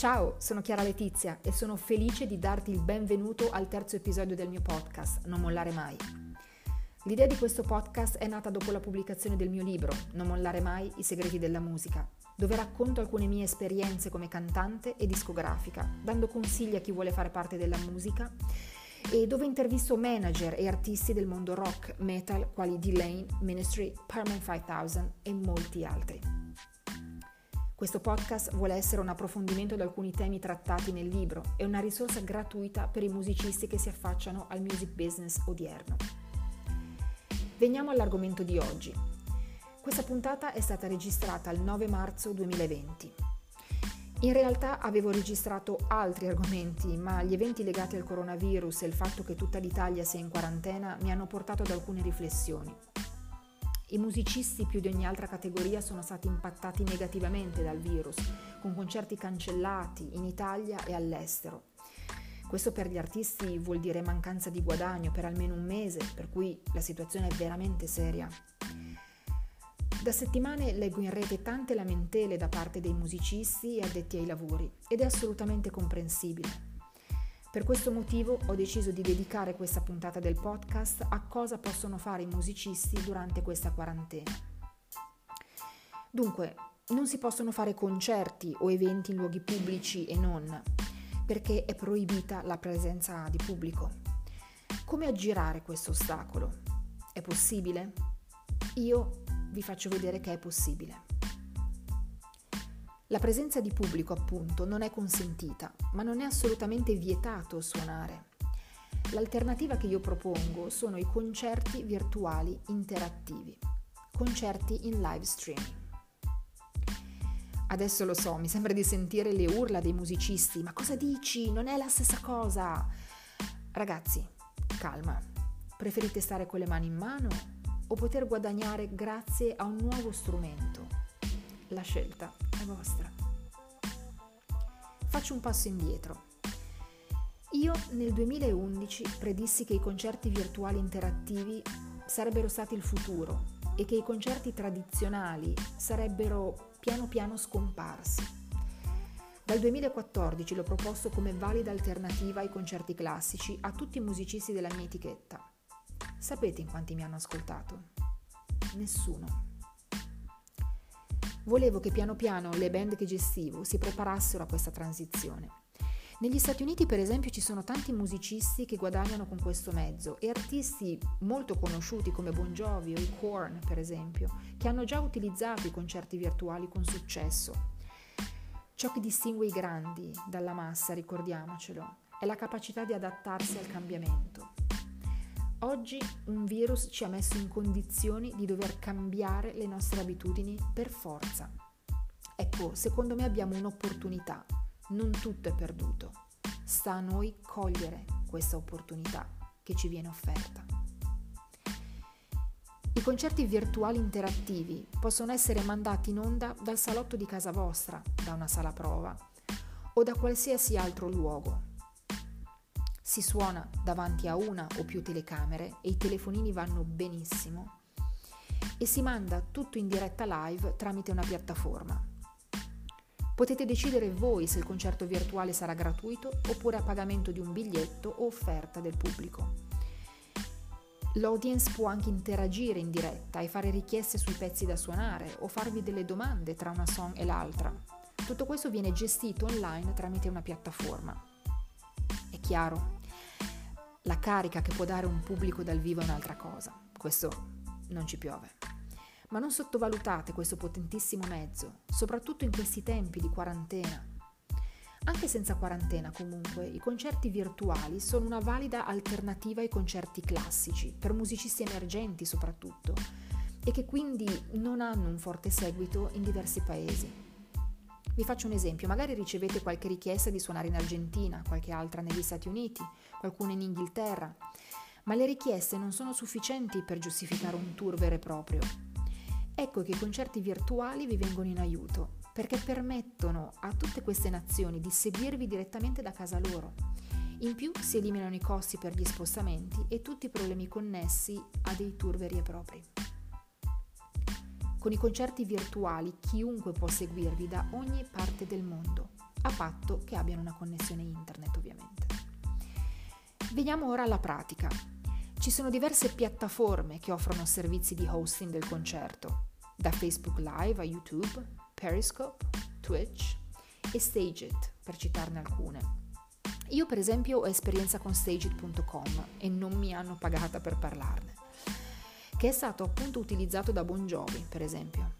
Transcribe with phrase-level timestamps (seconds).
[0.00, 4.48] Ciao, sono Chiara Letizia e sono felice di darti il benvenuto al terzo episodio del
[4.48, 5.94] mio podcast, Non mollare mai.
[7.04, 10.90] L'idea di questo podcast è nata dopo la pubblicazione del mio libro, Non mollare mai,
[10.96, 16.76] i segreti della musica, dove racconto alcune mie esperienze come cantante e discografica, dando consigli
[16.76, 18.32] a chi vuole fare parte della musica
[19.12, 25.12] e dove intervisto manager e artisti del mondo rock, metal, quali D-Lane, Ministry, Perman 5000
[25.20, 26.39] e molti altri.
[27.80, 32.20] Questo podcast vuole essere un approfondimento di alcuni temi trattati nel libro e una risorsa
[32.20, 35.96] gratuita per i musicisti che si affacciano al music business odierno.
[37.56, 38.92] Veniamo all'argomento di oggi.
[39.80, 43.14] Questa puntata è stata registrata il 9 marzo 2020.
[44.20, 49.24] In realtà avevo registrato altri argomenti, ma gli eventi legati al coronavirus e il fatto
[49.24, 52.76] che tutta l'Italia sia in quarantena mi hanno portato ad alcune riflessioni.
[53.92, 58.18] I musicisti più di ogni altra categoria sono stati impattati negativamente dal virus,
[58.60, 61.70] con concerti cancellati in Italia e all'estero.
[62.48, 66.60] Questo per gli artisti vuol dire mancanza di guadagno per almeno un mese, per cui
[66.72, 68.28] la situazione è veramente seria.
[70.02, 74.70] Da settimane leggo in rete tante lamentele da parte dei musicisti e addetti ai lavori
[74.86, 76.69] ed è assolutamente comprensibile.
[77.50, 82.22] Per questo motivo ho deciso di dedicare questa puntata del podcast a cosa possono fare
[82.22, 84.30] i musicisti durante questa quarantena.
[86.12, 86.54] Dunque,
[86.90, 90.62] non si possono fare concerti o eventi in luoghi pubblici e non,
[91.26, 93.90] perché è proibita la presenza di pubblico.
[94.84, 96.60] Come aggirare questo ostacolo?
[97.12, 97.92] È possibile?
[98.74, 101.09] Io vi faccio vedere che è possibile.
[103.12, 108.26] La presenza di pubblico, appunto, non è consentita, ma non è assolutamente vietato suonare.
[109.10, 113.58] L'alternativa che io propongo sono i concerti virtuali interattivi,
[114.16, 115.74] concerti in live streaming.
[117.66, 121.50] Adesso lo so, mi sembra di sentire le urla dei musicisti, ma cosa dici?
[121.50, 122.86] Non è la stessa cosa.
[123.72, 124.24] Ragazzi,
[124.78, 125.20] calma.
[125.76, 127.28] Preferite stare con le mani in mano
[127.88, 131.09] o poter guadagnare grazie a un nuovo strumento?
[131.72, 133.08] La scelta è vostra.
[135.06, 136.24] Faccio un passo indietro.
[137.52, 141.62] Io nel 2011 predissi che i concerti virtuali interattivi
[142.06, 148.38] sarebbero stati il futuro e che i concerti tradizionali sarebbero piano piano scomparsi.
[149.44, 154.72] Dal 2014 l'ho proposto come valida alternativa ai concerti classici a tutti i musicisti della
[154.74, 155.40] mia etichetta.
[156.18, 157.90] Sapete in quanti mi hanno ascoltato?
[158.74, 159.49] Nessuno.
[161.44, 165.48] Volevo che piano piano le band che gestivo si preparassero a questa transizione.
[166.20, 170.28] Negli Stati Uniti, per esempio, ci sono tanti musicisti che guadagnano con questo mezzo e
[170.28, 175.66] artisti molto conosciuti come Bon Jovi o i Korn, per esempio, che hanno già utilizzato
[175.66, 177.68] i concerti virtuali con successo.
[178.74, 184.59] Ciò che distingue i grandi dalla massa, ricordiamocelo, è la capacità di adattarsi al cambiamento.
[185.62, 190.88] Oggi un virus ci ha messo in condizioni di dover cambiare le nostre abitudini per
[190.88, 191.52] forza.
[192.34, 194.46] Ecco, secondo me abbiamo un'opportunità,
[194.90, 196.12] non tutto è perduto.
[196.64, 199.28] Sta a noi cogliere questa opportunità
[199.62, 200.64] che ci viene offerta.
[202.94, 208.32] I concerti virtuali interattivi possono essere mandati in onda dal salotto di casa vostra, da
[208.32, 209.14] una sala prova
[209.92, 211.68] o da qualsiasi altro luogo
[213.10, 217.80] si suona davanti a una o più telecamere e i telefonini vanno benissimo
[218.78, 222.00] e si manda tutto in diretta live tramite una piattaforma.
[223.34, 228.14] Potete decidere voi se il concerto virtuale sarà gratuito oppure a pagamento di un biglietto
[228.16, 229.54] o offerta del pubblico.
[231.14, 235.82] L'audience può anche interagire in diretta e fare richieste sui pezzi da suonare o farvi
[235.82, 237.74] delle domande tra una song e l'altra.
[238.14, 241.24] Tutto questo viene gestito online tramite una piattaforma.
[242.30, 242.99] È chiaro,
[244.04, 247.58] la carica che può dare un pubblico dal vivo è un'altra cosa, questo
[247.88, 248.50] non ci piove.
[249.30, 254.06] Ma non sottovalutate questo potentissimo mezzo, soprattutto in questi tempi di quarantena.
[255.04, 261.12] Anche senza quarantena comunque, i concerti virtuali sono una valida alternativa ai concerti classici, per
[261.12, 262.94] musicisti emergenti soprattutto,
[263.62, 267.29] e che quindi non hanno un forte seguito in diversi paesi.
[268.20, 272.20] Vi faccio un esempio, magari ricevete qualche richiesta di suonare in Argentina, qualche altra negli
[272.20, 272.82] Stati Uniti,
[273.18, 274.36] qualcuna in Inghilterra,
[275.04, 278.60] ma le richieste non sono sufficienti per giustificare un tour vero e proprio.
[279.54, 284.80] Ecco che i concerti virtuali vi vengono in aiuto, perché permettono a tutte queste nazioni
[284.80, 286.74] di seguirvi direttamente da casa loro.
[287.38, 291.72] In più si eliminano i costi per gli spostamenti e tutti i problemi connessi a
[291.72, 292.82] dei tour veri e propri.
[294.80, 299.10] Con i concerti virtuali chiunque può seguirvi da ogni parte del mondo.
[299.42, 302.06] a patto che abbiano una connessione internet ovviamente.
[303.52, 304.68] Veniamo ora alla pratica.
[305.38, 309.46] Ci sono diverse piattaforme che offrono servizi di hosting del concerto,
[309.76, 312.46] da Facebook Live a YouTube, Periscope,
[312.80, 313.36] Twitch
[313.92, 315.98] e Stageit, per citarne alcune.
[316.68, 321.34] Io per esempio ho esperienza con Stageit.com e non mi hanno pagata per parlarne,
[322.40, 325.16] che è stato appunto utilizzato da Bon Jovi, per esempio.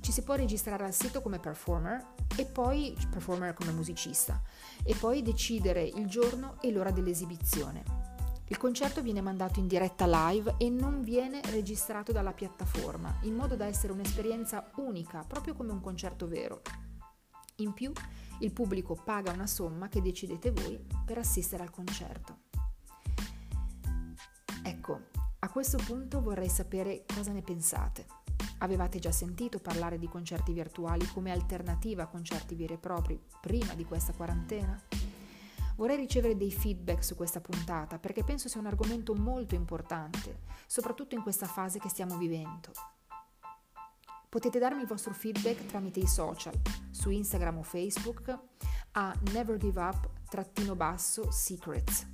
[0.00, 4.38] Ci si può registrare al sito come performer e poi performer come musicista
[4.84, 7.82] e poi decidere il giorno e l'ora dell'esibizione.
[8.48, 13.56] Il concerto viene mandato in diretta live e non viene registrato dalla piattaforma, in modo
[13.56, 16.60] da essere un'esperienza unica, proprio come un concerto vero.
[17.56, 17.90] In più,
[18.40, 22.40] il pubblico paga una somma che decidete voi per assistere al concerto.
[24.62, 25.11] Ecco,
[25.44, 28.06] a questo punto vorrei sapere cosa ne pensate.
[28.58, 33.74] Avevate già sentito parlare di concerti virtuali come alternativa a concerti veri e propri prima
[33.74, 34.80] di questa quarantena?
[35.74, 41.16] Vorrei ricevere dei feedback su questa puntata perché penso sia un argomento molto importante, soprattutto
[41.16, 42.70] in questa fase che stiamo vivendo.
[44.28, 46.54] Potete darmi il vostro feedback tramite i social,
[46.92, 48.38] su Instagram o Facebook,
[48.92, 52.06] a nevergiveup-secrets,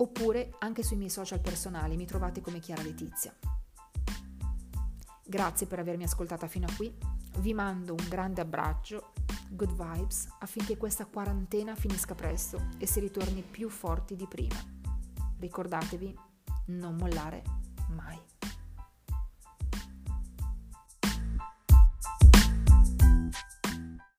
[0.00, 3.34] oppure anche sui miei social personali, mi trovate come Chiara Letizia.
[5.24, 6.92] Grazie per avermi ascoltata fino a qui.
[7.38, 9.12] Vi mando un grande abbraccio,
[9.50, 14.58] good vibes, affinché questa quarantena finisca presto e si ritorni più forti di prima.
[15.38, 16.18] Ricordatevi,
[16.66, 17.42] non mollare
[17.90, 18.29] mai.